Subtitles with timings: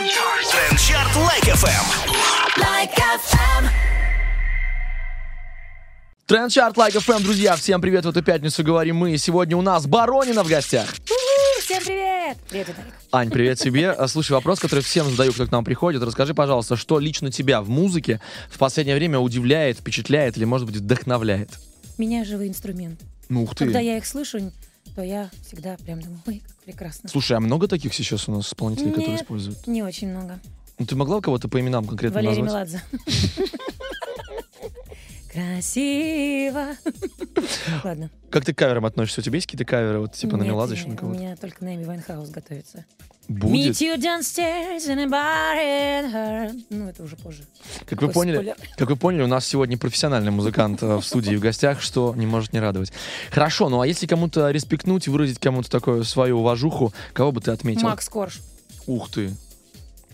[0.00, 3.18] Трендчарт Like FM.
[3.18, 3.68] Like FM.
[6.24, 9.12] Трендчарт Like FM, друзья, всем привет в эту пятницу, говорим мы.
[9.12, 10.88] И Сегодня у нас Боронина в гостях.
[11.60, 12.38] Всем привет!
[12.48, 12.94] Привет, Виталик.
[13.12, 13.90] Ань, привет тебе.
[13.90, 16.02] А, Слушай, вопрос, который всем задаю, кто к нам приходит.
[16.02, 20.76] Расскажи, пожалуйста, что лично тебя в музыке в последнее время удивляет, впечатляет или, может быть,
[20.76, 21.50] вдохновляет?
[21.98, 23.02] Меня живой инструмент.
[23.28, 23.64] Ну, ух ты.
[23.66, 24.50] Когда я их слышу,
[24.94, 27.08] то я всегда прям думаю, ой, как прекрасно.
[27.08, 29.22] Слушай, а много таких сейчас у нас исполнителей, которые Нет.
[29.22, 29.66] используют?
[29.66, 30.40] Не очень много.
[30.78, 32.70] Ну, ты могла кого-то по именам конкретно Валерий назвать?
[32.70, 32.82] Меладзе.
[35.32, 36.66] Красиво.
[37.84, 38.10] Ладно.
[38.30, 39.20] Как ты к каверам относишься?
[39.20, 41.18] У тебя есть какие-то каверы, вот типа на Нет, Меладзе я- еще на У кого-то?
[41.18, 42.84] меня только на Эми Уайнхаус готовится.
[43.28, 43.76] Будет.
[43.76, 46.64] Meet you downstairs in the bar and hurt.
[46.70, 47.44] Ну, это уже позже.
[47.86, 48.56] Как вы поняли, спойлер.
[48.76, 52.26] как вы поняли, у нас сегодня профессиональный музыкант э, в студии в гостях, что не
[52.26, 52.92] может не радовать.
[53.30, 57.82] Хорошо, ну а если кому-то респектнуть, выразить кому-то такое свою уважуху, кого бы ты отметил?
[57.88, 58.40] Макс Корж.
[58.88, 59.30] Ух ты.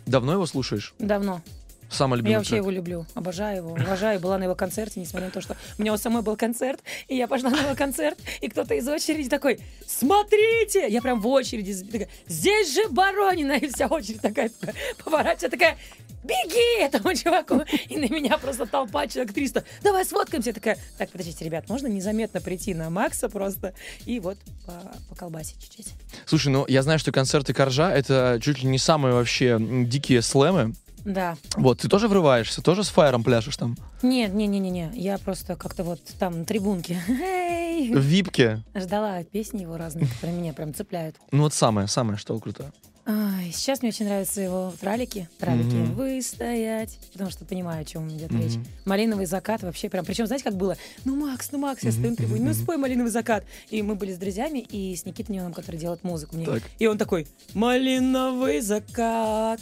[0.04, 0.94] Давно его слушаешь?
[0.98, 1.40] Давно.
[1.90, 2.62] Самый любимый Я вообще трек?
[2.62, 4.20] его люблю, обожаю его, уважаю.
[4.20, 7.28] Была на его концерте, несмотря на то, что у него самой был концерт, и я
[7.28, 10.86] пошла на его концерт, и кто-то из очереди такой, смотрите!
[10.88, 15.78] Я прям в очереди, такая, здесь же Боронина, и вся очередь такая, такая поворачивается, такая,
[16.24, 17.62] беги этому чуваку!
[17.88, 20.50] И на меня просто толпа, человек 300, давай сфоткаемся.
[20.50, 23.74] Я такая, так, подождите, ребят, можно незаметно прийти на Макса просто
[24.06, 24.72] и вот по,
[25.08, 25.94] поколбасить чуть-чуть.
[26.26, 30.74] Слушай, ну я знаю, что концерты Коржа— это чуть ли не самые вообще дикие слэмы.
[31.06, 31.36] Да.
[31.56, 33.76] Вот, ты тоже врываешься, тоже с фаером пляшешь там?
[34.02, 34.90] Нет, не, не, не, не.
[34.94, 36.98] Я просто как-то вот там на трибунке.
[37.06, 38.64] В випке?
[38.74, 41.16] Ждала песни его разные, которые меня прям цепляют.
[41.30, 42.72] Ну вот самое, самое, что крутое.
[43.08, 45.28] Ай, сейчас мне очень нравятся его тралики.
[45.38, 45.76] Тралики.
[45.76, 45.94] Мгм.
[45.94, 46.98] Выстоять.
[47.12, 48.42] Потому что понимаю, о чем идет Мгм.
[48.42, 48.54] речь.
[48.84, 50.04] Малиновый закат вообще прям.
[50.04, 50.76] Причем, знаете, как было?
[51.04, 53.44] Ну, Макс, ну, Макс, я стою на трибуне, ну, спой малиновый закат.
[53.70, 56.46] И мы были с друзьями и с Никитой Неоном, который делает музыку мне.
[56.46, 56.64] Так.
[56.80, 59.60] И он такой, малиновый закат.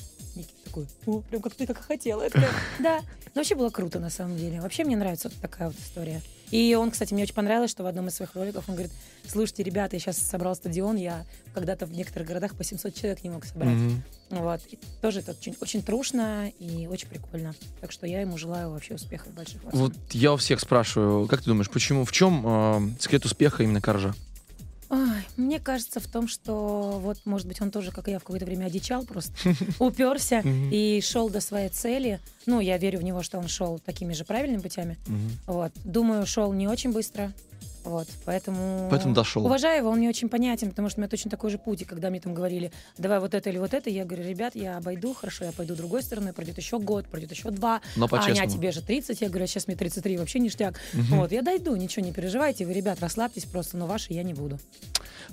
[0.75, 2.23] Такой, о, прям как ты как хотела.
[2.23, 3.01] Я такая, да.
[3.35, 4.61] Но вообще было круто, на самом деле.
[4.61, 6.21] Вообще мне нравится вот такая вот история.
[6.51, 8.93] И он, кстати, мне очень понравилось, что в одном из своих роликов он говорит,
[9.27, 13.31] слушайте, ребята, я сейчас собрал стадион, я когда-то в некоторых городах по 700 человек не
[13.31, 13.75] мог собрать.
[13.75, 14.03] Мгм.
[14.31, 14.61] Вот.
[14.71, 17.55] И тоже это очень, очень трушно и очень прикольно.
[17.81, 19.63] Так что я ему желаю вообще успехов больших.
[19.65, 23.81] Вот я у всех спрашиваю, как ты думаешь, почему, в чем э, секрет успеха именно
[23.81, 24.15] Коржа?
[25.55, 28.45] Мне кажется в том, что вот, может быть, он тоже, как и я, в какое-то
[28.45, 29.33] время одичал просто,
[29.79, 32.19] уперся и шел до своей цели.
[32.45, 34.99] Ну, я верю в него, что он шел такими же правильными путями.
[35.47, 35.71] Вот.
[35.85, 37.33] Думаю, шел не очень быстро.
[37.85, 38.89] Вот, поэтому...
[38.91, 39.45] Поэтому дошел.
[39.45, 41.83] Уважаю его, он мне очень понятен, потому что у меня точно такой же путь.
[41.83, 44.79] И когда мне там говорили, давай вот это или вот это, я говорю, ребят, я
[44.79, 47.83] обойду, хорошо, я пойду другой стороной, пройдет еще год, пройдет еще два.
[47.97, 48.41] Но А, по-честному.
[48.41, 50.81] Аня, тебе же 30, я говорю, сейчас мне 33, вообще ништяк.
[50.95, 51.21] Мгм.
[51.21, 54.59] Вот, я дойду, ничего не переживайте, вы, ребят, расслабьтесь просто, но ваши я не буду.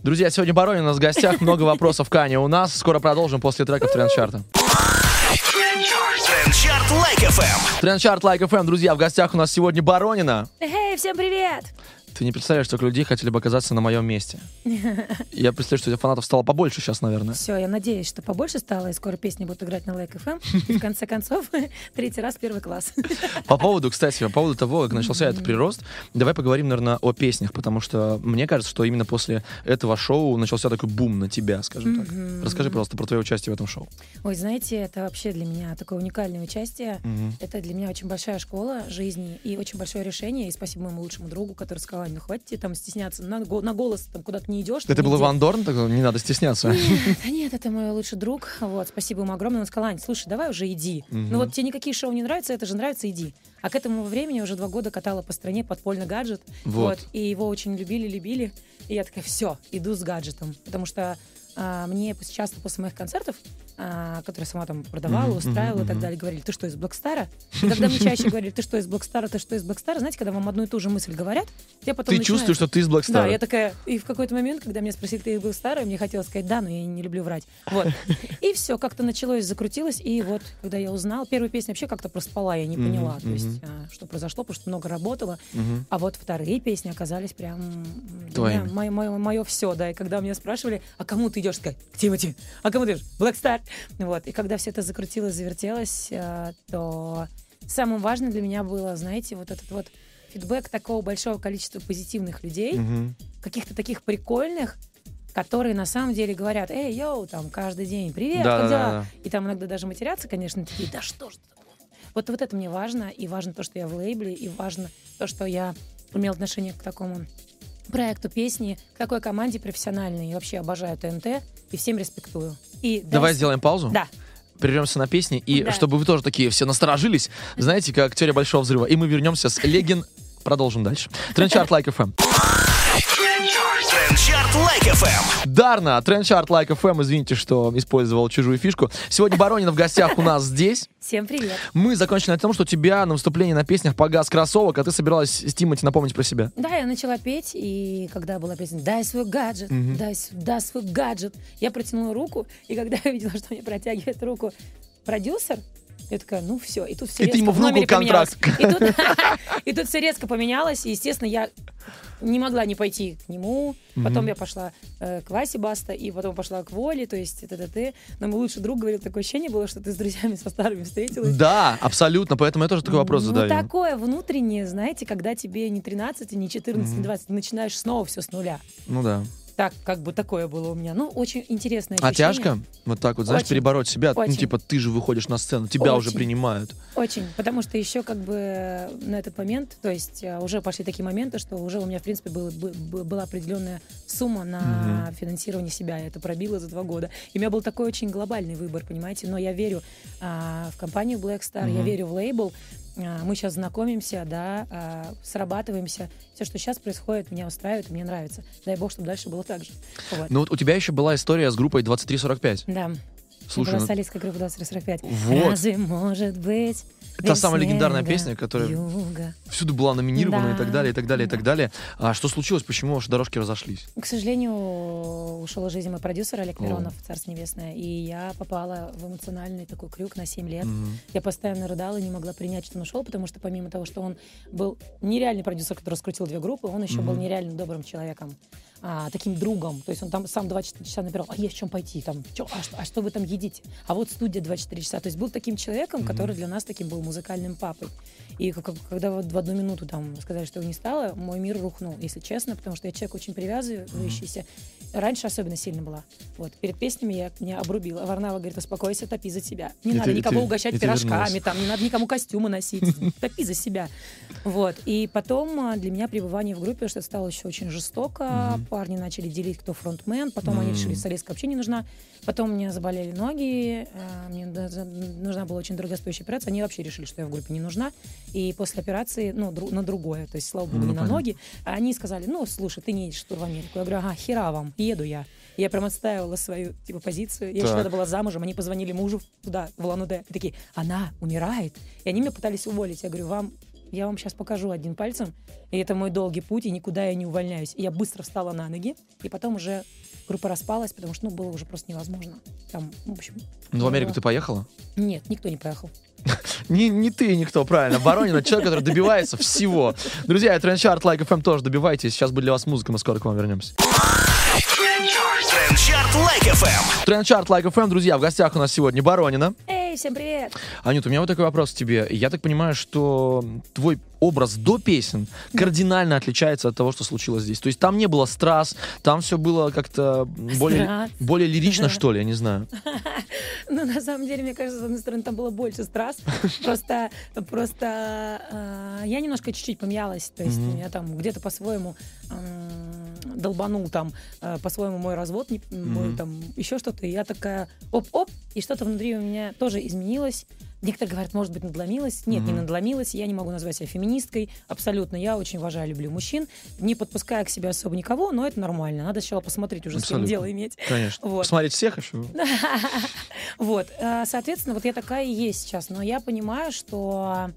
[0.03, 1.39] Друзья, сегодня Боронина у нас в гостях.
[1.41, 2.75] Много вопросов к Ане у нас.
[2.75, 4.41] Скоро продолжим после треков Трендчарта.
[6.43, 7.79] Трендчарт Like FM.
[7.81, 10.47] Трендчарт Like FM, друзья, в гостях у нас сегодня Боронина.
[10.59, 11.65] Эй, всем привет!
[12.13, 14.39] Ты не представляешь, сколько людей хотели бы оказаться на моем месте.
[15.31, 17.33] Я представляю, что у тебя фанатов стало побольше сейчас, наверное.
[17.33, 20.39] Все, я надеюсь, что побольше стало, и скоро песни будут играть на Like FM.
[20.67, 21.49] И в конце концов,
[21.95, 22.93] третий раз первый класс.
[23.47, 25.81] По поводу, кстати, по поводу того, как начался этот прирост,
[26.13, 30.69] давай поговорим, наверное, о песнях, потому что мне кажется, что именно после этого шоу начался
[30.69, 32.13] такой бум на тебя, скажем так.
[32.43, 33.87] Расскажи, пожалуйста, про твое участие в этом шоу.
[34.23, 36.99] Ой, знаете, это вообще для меня такое уникальное участие.
[37.39, 40.47] Это для меня очень большая школа жизни и очень большое решение.
[40.47, 44.09] И спасибо моему лучшему другу, который сказал, Ну хватит там стесняться, на, го- на голос
[44.11, 44.83] там куда-то не идешь.
[44.87, 45.21] Это был нигде».
[45.23, 46.69] Иван Дорн, так не надо стесняться.
[46.71, 48.57] Нет, нет, это мой лучший друг.
[48.61, 49.61] Вот, спасибо ему огромное.
[49.61, 51.03] Он сказал, Ань, слушай, давай уже иди.
[51.09, 51.29] Мгм.
[51.31, 53.33] Ну вот тебе никакие шоу не нравятся, это же нравится, иди.
[53.61, 56.41] А к этому времени уже два года катала по стране подпольный гаджет.
[56.65, 56.99] Вот.
[57.13, 58.51] и его очень любили, любили.
[58.87, 60.55] И я такая, все, иду с гаджетом.
[60.65, 61.17] Потому что
[61.55, 63.35] а, мне часто после моих концертов,
[63.83, 66.99] а, которые сама там продавала, устраивала мгм, и так далее, говорили, ты что, из Black
[66.99, 67.27] Star а?
[67.63, 70.31] И когда мне чаще говорили, ты что, из Блэкстара, ты что, из Блэкстара, знаете, когда
[70.31, 71.47] вам одну и ту же мысль говорят,
[71.85, 73.31] я потом Ты начинаю- чувствуешь, что ты из да, Black Star а.
[73.31, 76.45] я такая, и в какой-то момент, когда меня спросили, ты Black Star, мне хотелось сказать
[76.45, 77.43] да, но я не люблю врать.
[77.71, 77.87] Вот.
[78.41, 82.55] И все, как-то началось, закрутилось, и вот, когда я узнала, первую песню вообще как-то проспала,
[82.55, 83.59] я не Мгм, поняла, то есть, мгм.
[83.63, 85.85] а, что произошло, потому что много работала, Мгм.
[85.89, 87.59] а вот вторые песни оказались прям
[88.33, 88.69] Твоими.
[88.71, 91.97] мое, мое, мое все, да, и когда меня спрашивали, а кому ты идешь, сказать, к
[91.97, 93.61] Тимати, а кому ты идешь, Star,
[93.99, 97.27] вот, и когда все это закрутилось, завертелось, а, то
[97.67, 99.87] самым важным для меня было, знаете, вот этот вот
[100.29, 103.15] фидбэк такого большого количества позитивных людей, Мгм.
[103.41, 104.77] каких-то таких прикольных,
[105.33, 108.91] которые на самом деле говорят, эй, йоу, там, каждый день, привет, Да, как да, дела?»
[108.91, 111.75] да, И там иногда даже матерятся, конечно, такие, да что ж ты такое?»
[112.13, 115.27] Вот, вот это мне важно, и важно то, что я в лейбле, и важно то,
[115.27, 115.73] что я
[116.13, 117.25] имела отношение к такому
[117.89, 120.31] проекту песни, к такой команде профессиональной.
[120.31, 122.55] И вообще обожаю ТНТ, и всем респектую.
[122.81, 123.89] И Давай дальше- сделаем паузу.
[123.93, 124.07] Да.
[124.59, 125.71] прервемся на песни, и Да.
[125.71, 128.85] чтобы вы тоже такие все насторожились, знаете, как теория большого взрыва.
[128.85, 130.05] И мы вернемся с Леген.
[130.43, 131.09] Продолжим дальше.
[131.35, 132.11] Трендчарт Like FM.
[134.11, 135.45] Трендчарт Like FM.
[135.45, 137.01] Дарно, Трендчарт Like FM.
[137.01, 138.91] Извините, что использовал чужую фишку.
[139.07, 140.89] Сегодня Боронина в гостях у нас здесь.
[140.99, 141.53] Всем привет.
[141.73, 144.91] Мы закончили на том, что у тебя на выступлении на песнях погас кроссовок, а ты
[144.91, 146.51] собиралась с Тимати напомнить про себя.
[146.57, 151.33] Да, я начала петь, и когда была песня «Дай свой гаджет, дай сюда свой гаджет»,
[151.61, 154.51] я протянула руку, и когда я увидела, что мне протягивает руку
[155.05, 155.57] продюсер,
[156.09, 158.37] я такая, ну все, и тут все И ты резко ему в руку контракт.
[158.39, 158.59] поменялось.
[158.59, 158.95] И тут,
[159.65, 161.49] и тут все резко поменялось, и, естественно, я
[162.21, 163.75] не могла не пойти к нему.
[164.03, 167.57] Потом я пошла э, к Васе Баста, и потом пошла к Воле, то есть т
[167.57, 170.83] т Но мой лучший друг говорил, такое ощущение было, что ты с друзьями со старыми
[170.83, 171.35] встретилась.
[171.35, 172.37] Да, абсолютно.
[172.37, 173.49] Поэтому я тоже такой вопрос ну, задаю.
[173.49, 178.21] такое внутреннее, знаете, когда тебе не 13, не 14, не 20, ты начинаешь снова все
[178.21, 178.59] с нуля.
[178.87, 179.23] Ну да.
[179.55, 180.93] Так, как бы такое было у меня.
[180.93, 182.33] Ну, очень интересное А ощущение.
[182.33, 182.59] тяжко?
[182.85, 183.49] Вот так вот, знаешь, Очень.
[183.49, 184.13] перебороть себя.
[184.15, 184.37] Ну, Очень.
[184.37, 186.17] типа, ты же выходишь на сцену, тебя уже Очень.
[186.17, 186.73] принимают.
[186.95, 191.03] Очень, потому что еще как бы на этот момент, то есть э, уже пошли такие
[191.05, 195.71] моменты, что уже у меня, в принципе, был- бы- бы- была определенная сумма на финансирование
[195.71, 197.09] себя, я это пробила за два года.
[197.33, 199.81] И у меня был такой очень глобальный выбор, понимаете, но я верю
[200.21, 205.13] а, в компанию Black Star, я верю в лейбл, А, мы сейчас знакомимся, да, а,
[205.23, 206.09] срабатываемся.
[206.35, 208.43] Все, что сейчас происходит, меня устраивает, мне нравится.
[208.65, 209.71] Дай бог, чтобы дальше было так же.
[210.11, 210.29] Вот.
[210.29, 212.65] Ну вот у тебя еще была история с группой 2345.
[212.67, 212.91] Да.
[213.51, 215.01] Слушай, я была ну, солисткой группы 2045.
[215.03, 215.49] Вот.
[215.51, 216.83] Разве может быть
[217.17, 219.33] Та самая легендарная песня, которая- юга?
[219.49, 220.57] всюду была номинирована и Да.
[220.57, 221.71] так далее, и так далее, и так далее.
[221.99, 222.63] А что случилось?
[222.63, 223.85] Почему ваши дорожки разошлись?
[223.99, 224.53] К сожалению,
[225.41, 226.63] ушел из жизни мой продюсер Олег О.
[226.63, 230.65] Миронов, Царство Небесное, и я попала в эмоциональный такой крюк на 7 лет.
[230.65, 230.97] Мгм.
[231.13, 234.01] Я постоянно рыдала и не могла принять, что он ушел, потому что помимо того, что
[234.01, 234.15] он
[234.51, 238.35] был нереальный продюсер, который раскрутил две группы, он еще был нереально добрым человеком.
[238.81, 239.81] А, таким другом.
[239.85, 242.47] То есть он там сам 24 часа набирал, а есть в чем пойти, там, чё,
[242.51, 243.61] а, что, а что вы там едите?
[243.87, 244.99] А вот студия 24 часа.
[244.99, 247.87] То есть был таким человеком, который для нас таким был музыкальным папой.
[248.39, 251.61] И как- когда вот в одну минуту там сказали, что его не стало, мой мир
[251.61, 254.45] рухнул, если честно, потому что я человек очень привязывающийся.
[254.93, 256.03] Раньше особенно сильно была.
[256.37, 256.51] Вот.
[256.53, 258.05] Перед песнями я меня обрубила.
[258.05, 259.71] Варнава говорит, успокойся, топи за себя.
[259.85, 262.83] Не И надо ты- никого ты- угощать пирожками, там, не надо никому костюмы носить.
[263.21, 263.87] Топи за себя.
[264.43, 264.75] Вот.
[264.85, 268.59] И потом а, для меня пребывание в группе, что это стало еще очень жестоко.
[268.71, 270.31] Парни начали делить, кто фронтмен.
[270.31, 271.85] Потом они решили, солистка вообще не нужна.
[272.25, 273.85] Потом у меня заболели ноги.
[273.93, 276.51] а, Мне нужна была очень дорогостоящая операция.
[276.51, 277.91] Они вообще решили, что я в группе не нужна.
[278.31, 281.15] И после операции, ну, дру- на другое, то есть, слава богу, Ну, не на понятно.
[281.17, 281.35] ноги,
[281.65, 283.71] а они сказали, ну, слушай, ты не едешь в тур в Америку.
[283.75, 285.25] Я говорю, ага, хера вам, еду я.
[285.57, 287.49] Я прям отстаивала свою, типа, позицию.
[287.51, 287.75] Я еще Так.
[287.83, 290.23] тогда была замужем, они позвонили мужу туда, в Улан-Удэ.
[290.29, 291.75] И такие, она умирает.
[292.05, 293.03] И они меня пытались уволить.
[293.03, 293.51] Я говорю, вам,
[293.91, 295.33] я вам сейчас покажу одним пальцем,
[295.69, 297.73] и это мой долгий путь, и никуда я не увольняюсь.
[297.75, 299.83] И я быстро встала на ноги, и потом уже
[300.27, 302.33] группа распалась, потому что, ну, было уже просто невозможно.
[302.71, 303.35] Там, в общем...
[303.71, 304.65] Ну, в Америку было- ты поехала?
[304.95, 305.89] Нет, никто не поехал.
[306.69, 307.97] Не, не ты, никто, правильно.
[307.99, 309.95] Боронина, человек, который добивается всего.
[310.25, 312.13] Друзья, Трендчарт, Like FM тоже добивайтесь.
[312.13, 313.73] Сейчас будет для вас музыка, мы скоро к вам вернемся.
[315.49, 317.05] Трендчарт Like FM.
[317.05, 319.53] Трендчарт, Like FM, друзья, в гостях у нас сегодня Боронина.
[319.67, 320.51] Эй, всем привет!
[320.83, 322.07] Анют, у меня вот такой вопрос к тебе.
[322.09, 327.59] Я так понимаю, что твой образ до песен кардинально отличается от того, что случилось здесь.
[327.59, 331.11] То есть там не было страз, там все было как-то более, Страз.
[331.19, 332.67] более лирично, что ли, я не знаю.
[333.69, 336.17] Ну, на самом деле, мне кажется, с одной стороны, там было больше страз.
[336.65, 337.09] Просто,
[337.49, 340.29] просто э, я немножко чуть-чуть помялась.
[340.35, 341.95] То есть меня там где-то по-своему
[343.35, 347.05] долбанул там э, по-своему мой развод, не- мой там еще что-то.
[347.05, 350.45] И я такая оп-оп, и что-то внутри у меня тоже изменилось.
[350.81, 352.25] Некоторые говорят, может быть, надломилась.
[352.25, 353.13] Нет, не надломилась.
[353.13, 354.49] Я не могу назвать себя феминисткой.
[354.67, 355.15] Абсолютно.
[355.15, 356.47] Я очень уважаю, люблю мужчин.
[356.79, 359.03] Не подпуская к себе особо никого, но это нормально.
[359.03, 360.27] Надо сначала посмотреть уже, с кем Абсолютно.
[360.27, 360.79] дело иметь.
[360.87, 361.27] Конечно.
[361.29, 361.41] Вот.
[361.41, 362.25] Посмотреть всех еще.
[363.57, 367.51] Вот, э, соответственно, вот я такая и есть сейчас, но я понимаю, что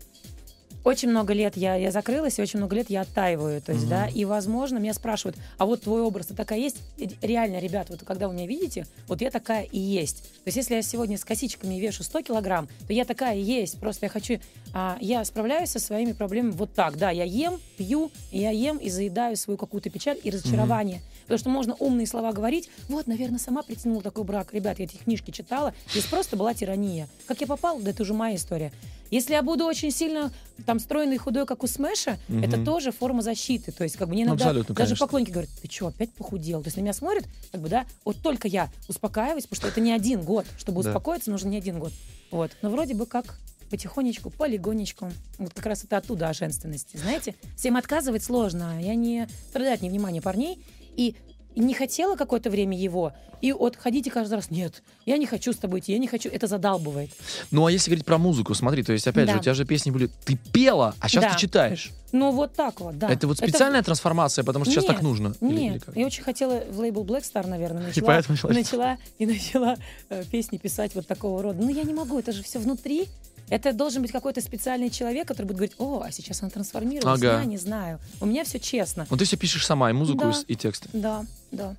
[0.84, 4.06] очень много лет я, я закрылась, и очень много лет я оттаиваю, то есть, да,
[4.06, 6.76] и, возможно, меня спрашивают, а вот твой образ, ты такая есть?
[6.98, 10.22] И Реально, ребят, вот когда вы меня видите, вот я такая и есть.
[10.44, 13.80] То есть, если я сегодня с косичками вешу 100 килограмм, то я такая и есть,
[13.80, 14.38] просто я хочу,
[14.74, 18.90] а, я справляюсь со своими проблемами вот так, да, я ем, пью, я ем и
[18.90, 21.00] заедаю свою какую-то печаль и разочарование.
[21.22, 24.52] Потому что можно умные слова говорить, вот, наверное, сама притянула такой брак.
[24.52, 27.08] Ребят, я эти книжки читала, здесь просто была тирания.
[27.26, 28.72] Как я попала, да это уже моя история.
[29.10, 30.32] Если я буду очень сильно
[30.66, 33.70] там стройный и худой, как у Смэша, это тоже форма защиты.
[33.70, 35.06] То есть, как бы мне иногда абсолютно, даже конечно.
[35.06, 36.62] поклонники говорят, ты что, опять похудел?
[36.62, 39.80] То есть на меня смотрят, как бы, да, вот только я успокаиваюсь, потому что это
[39.80, 40.46] не один год.
[40.58, 40.90] Чтобы Да.
[40.90, 41.92] успокоиться, нужно не один год.
[42.32, 42.50] Вот.
[42.62, 43.38] Но вроде бы как
[43.70, 45.10] потихонечку, полигонечку.
[45.38, 47.34] Вот как раз это оттуда о женственности, знаете?
[47.56, 48.80] Всем отказывать сложно.
[48.80, 50.58] Я не страдаю от невнимания парней.
[50.96, 51.16] И
[51.56, 55.56] не хотела какое-то время его, и вот ходите каждый раз, нет, я не хочу с
[55.56, 57.10] тобой идти, я не хочу, это задалбывает.
[57.52, 59.38] Ну, а если говорить про музыку, смотри, то есть, опять же, Да.
[59.38, 60.10] у тебя же песни были...
[60.24, 61.30] Ты пела, а сейчас Да.
[61.34, 61.90] ты читаешь.
[62.10, 63.08] Ну, вот так вот, да.
[63.08, 65.34] Это вот специальная трансформация, потому что сейчас так нужно?
[65.40, 65.96] Или- или Нет, как?
[65.96, 69.76] я очень хотела в лейбл Black Star, наверное, начала, поэтому начала начала и начала
[70.08, 71.62] э, песни писать вот такого рода.
[71.62, 73.06] Ну, я не могу, это же все внутри.
[73.50, 77.12] Это должен быть какой-то специальный человек, который будет говорить, о, а сейчас она трансформируется.
[77.12, 77.38] Ага.
[77.40, 78.00] Я не знаю.
[78.20, 79.06] У меня все честно.
[79.10, 80.34] Ну, ты все пишешь сама, и музыку, Да.
[80.48, 80.88] и тексты.
[80.92, 81.76] Да, да.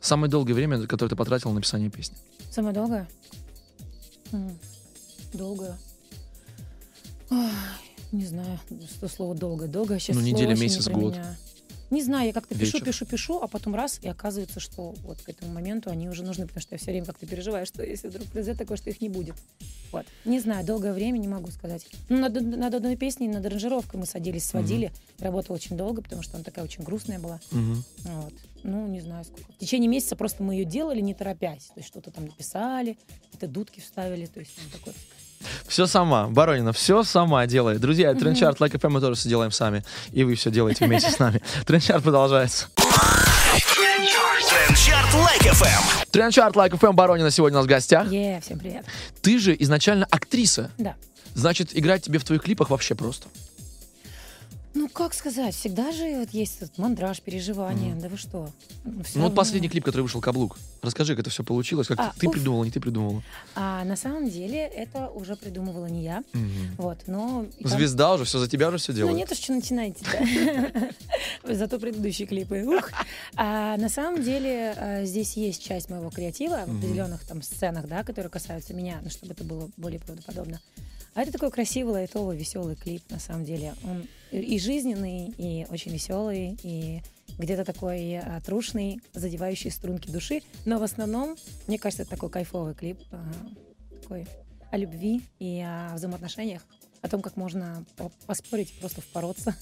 [0.00, 2.16] Самое долгое время, которое ты потратил на написание песни.
[2.50, 3.08] Самое долгое?
[4.32, 4.58] М,
[5.32, 5.78] Долгое.
[7.30, 7.48] Ой,
[8.12, 8.60] не знаю,
[8.94, 9.68] что слово долгое.
[9.68, 11.16] Долгое сейчас Ну, неделя, месяц, год.
[11.92, 15.28] Не знаю, я как-то пишу, пишу, пишу, а потом раз, и оказывается, что вот к
[15.28, 18.28] этому моменту они уже нужны, потому что я все время как-то переживаю, что если вдруг
[18.28, 19.34] произойдет такое, что их не будет.
[19.92, 20.06] Вот.
[20.24, 21.86] Не знаю, долгое время не могу сказать.
[22.08, 24.90] Ну, над, над одной песней, над аранжировкой мы садились, сводили.
[25.18, 27.38] Работала очень долго, потому что она такая очень грустная была.
[27.50, 27.84] Мгм.
[28.04, 28.32] Вот.
[28.62, 29.52] Ну, не знаю сколько.
[29.52, 31.66] В течение месяца просто мы ее делали, не торопясь.
[31.66, 34.24] То есть что-то там написали, какие-то дудки вставили.
[34.24, 34.94] То есть там такое.
[35.66, 36.28] Все сама.
[36.28, 37.80] Баронина все сама делает.
[37.80, 39.84] Друзья, Трендчарт Like FM мы тоже все делаем сами.
[40.12, 41.40] И вы все делаете вместе с нами.
[41.66, 42.66] Трендчарт продолжается.
[44.50, 46.06] Трендчарт Лайк FM.
[46.10, 48.10] Трендчарт Like FM Баронина сегодня у нас в гостях.
[48.10, 48.84] Е, всем привет.
[49.20, 50.70] Ты же изначально актриса.
[50.78, 50.94] Да.
[51.34, 53.28] Значит, играть тебе в твоих клипах вообще просто.
[55.02, 57.96] Как сказать, всегда же вот есть этот мандраж, переживания.
[57.96, 58.48] Да вы что?
[58.84, 59.30] Всё Ну вот равно.
[59.32, 60.56] последний клип, который вышел, «Каблук».
[60.80, 62.32] Расскажи, как это все получилось, как А, ты уф.
[62.34, 63.20] придумала, не ты придумала.
[63.56, 66.22] А на самом деле это уже придумывала не я.
[66.78, 67.46] Вот, но...
[67.58, 69.16] и там- Звезда уже, все за тебя уже все Ну, делает.
[69.16, 70.04] нет уж, что начинаете.
[71.44, 72.62] Зато предыдущие клипы.
[72.64, 72.90] Ух.
[73.36, 78.04] А на самом деле а, здесь есть часть моего креатива в определенных там сценах, да,
[78.04, 80.60] которые касаются меня, ну, чтобы это было более правдоподобно.
[81.14, 83.74] А это такой красивый, лайтовый, веселый клип, на самом деле.
[83.84, 87.02] Он и жизненный, и очень веселый, и
[87.38, 90.42] где-то такой а, трушный, задевающий струнки души.
[90.64, 93.22] Но в основном, мне кажется, это такой кайфовый клип, а,
[94.00, 94.26] такой
[94.70, 96.62] о любви и о взаимоотношениях,
[97.02, 99.54] о том, как можно по- поспорить, просто впороться.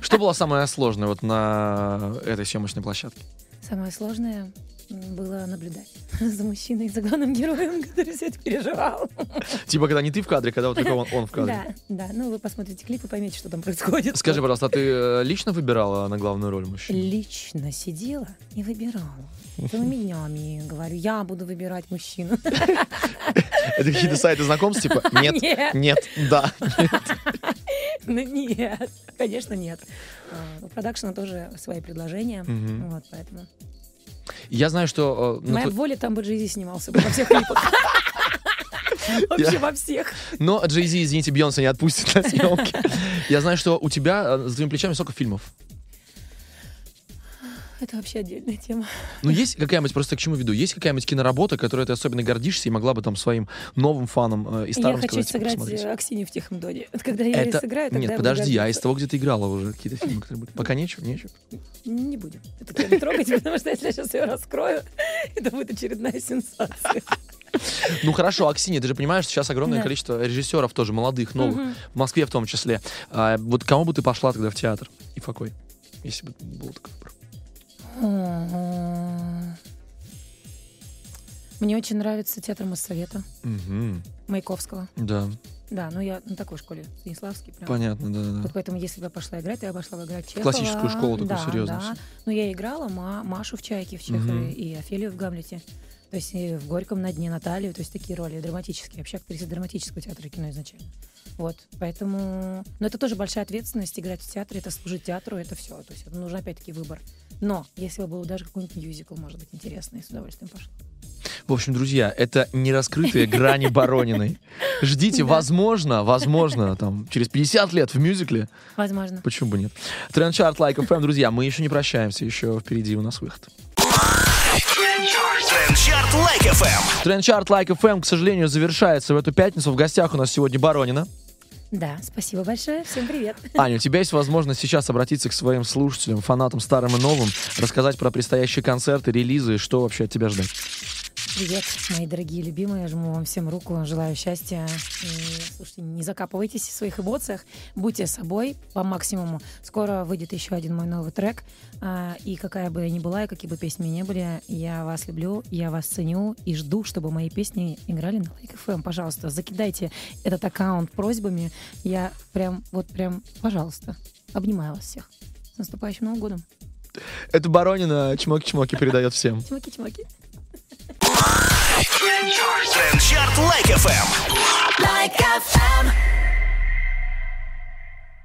[0.00, 3.20] Что было самое сложное вот на этой съемочной площадке?
[3.60, 4.50] Самое сложное
[4.92, 5.88] было наблюдать
[6.20, 9.08] за мужчиной, за главным героем, который все это переживал.
[9.66, 11.74] Типа, когда не ты в кадре, когда вот только он, он в кадре.
[11.88, 12.12] Да, да.
[12.12, 14.16] Ну, вы посмотрите клип и поймете, что там происходит.
[14.16, 16.98] Скажи, пожалуйста, а ты э, лично выбирала на главную роль мужчину?
[16.98, 19.28] Лично сидела и выбирала.
[19.70, 22.38] Целыми днями говорю, я буду выбирать мужчину.
[22.44, 25.02] Это какие-то сайты знакомств, типа?
[25.12, 25.74] Нет, Нет.
[25.74, 25.98] нет,
[26.30, 26.52] да.
[28.06, 29.80] Ну нет, конечно нет.
[30.32, 32.44] А, У продакшена тоже свои предложения.
[32.44, 33.46] Вот, поэтому.
[34.50, 35.40] Я знаю, что...
[35.42, 37.72] э, на Моя тво- воля там бы Джизи снимался во всех клипах.
[39.30, 40.12] Вообще во всех.
[40.38, 42.74] Но Джей Зи, извините, Бьонса не отпустит на съемки.
[43.28, 45.42] Я знаю, что у тебя э, за твоими плечами столько фильмов.
[47.82, 48.86] Это вообще отдельная тема.
[49.22, 52.70] Ну, есть какая-нибудь, просто к чему веду, есть какая-нибудь киноработа, которой ты особенно гордишься и
[52.70, 55.84] могла бы там своим новым фанам э, и Я старым хочу сказать, типа, сыграть посмотрите.
[55.88, 56.86] э, Аксинью в «Тихом доне».
[56.92, 59.46] Вот когда я ее сыграю, тогда Нет, я подожди, а из того, где ты играла
[59.46, 60.54] уже какие-то фильмы, которые будут?
[60.54, 61.30] Пока нечего, нечего.
[61.84, 62.40] Не будем.
[62.60, 64.82] Это тему трогать, потому что если я сейчас ее раскрою,
[65.34, 67.02] это будет очередная сенсация.
[68.04, 69.82] Ну хорошо, Аксинья, ты же понимаешь, сейчас огромное Да.
[69.82, 71.74] количество режиссеров тоже, молодых, новых, Мгм.
[71.94, 72.80] в Москве в том числе.
[73.10, 74.88] А, вот кому бы ты пошла тогда в театр?
[75.16, 75.52] И в какой?
[76.04, 77.12] Если бы был такой выбор.
[77.12, 77.21] М-м.
[81.60, 84.02] Мне очень нравится театр Моссовета Мгм.
[84.26, 84.88] Маяковского.
[84.96, 85.28] Да,
[85.72, 87.52] Да, но я на такой школе, Станиславский.
[87.54, 87.66] Прям.
[87.68, 88.42] понятно, да, да.
[88.42, 90.42] Вот поэтому, если бы я пошла играть, то я пошла бы играть Чехова.
[90.42, 91.96] классическую школу такую да, серьезную Да.
[92.26, 94.48] Но я играла Ма- Машу в «Чайке» в Чехове Мгм.
[94.50, 95.62] и Офелию в «Гамлете».
[96.10, 97.72] То есть и в «Горьком на дне» Наталью.
[97.72, 98.98] То есть такие роли драматические.
[98.98, 100.84] Вообще актриса драматического театра и кино изначально.
[101.38, 102.62] Вот, поэтому...
[102.78, 105.82] Но это тоже большая ответственность играть в театре, это служить театру, это все.
[105.82, 107.00] То есть нужен опять-таки выбор.
[107.40, 110.70] Но если бы был даже какой-нибудь мюзикл, может быть, интересный, с удовольствием пошла.
[111.46, 114.38] В общем, друзья, это нераскрытые грани Барониной.
[114.82, 118.48] Ждите, возможно, возможно, там, через 50 лет в мюзикле.
[118.76, 119.20] Возможно.
[119.22, 119.72] Почему бы нет?
[120.12, 123.48] Трендчарт Like FM, друзья, мы еще не прощаемся, еще впереди у нас выход.
[125.62, 127.02] Трендчарт Лайк FM.
[127.02, 129.72] Трендчарт к сожалению, завершается в эту пятницу.
[129.72, 131.06] В гостях у нас сегодня Баронина.
[131.72, 132.84] Да, спасибо большое.
[132.84, 133.34] Всем привет.
[133.56, 137.96] Аня, у тебя есть возможность сейчас обратиться к своим слушателям, фанатам старым и новым, рассказать
[137.96, 140.50] про предстоящие концерты, релизы, что вообще от тебя ждать.
[141.34, 142.88] Привет, мои дорогие любимые.
[142.88, 144.66] Жму вам всем руку, желаю счастья.
[145.02, 149.40] И, слушайте, не закапывайтесь в своих эмоциях, будьте собой по максимуму.
[149.62, 151.42] Скоро выйдет еще один мой новый трек.
[151.80, 155.06] А, И какая бы я ни была, и какие бы песни ни были, я вас
[155.06, 158.82] люблю, я вас ценю и жду, чтобы мои песни играли на Like FM.
[158.82, 159.90] Пожалуйста, закидайте
[160.24, 161.50] этот аккаунт просьбами.
[161.82, 163.96] Я прям, вот прям, пожалуйста,
[164.34, 165.10] обнимаю вас всех.
[165.54, 166.42] С наступающим Новым годом.
[167.32, 169.38] Это Боронина чмоки-чмоки передает всем.
[169.38, 170.06] Чмоки-чмоки.
[172.02, 174.08] Трендчарт Лайк-ФМ.
[174.82, 175.86] Лайк-ФМ.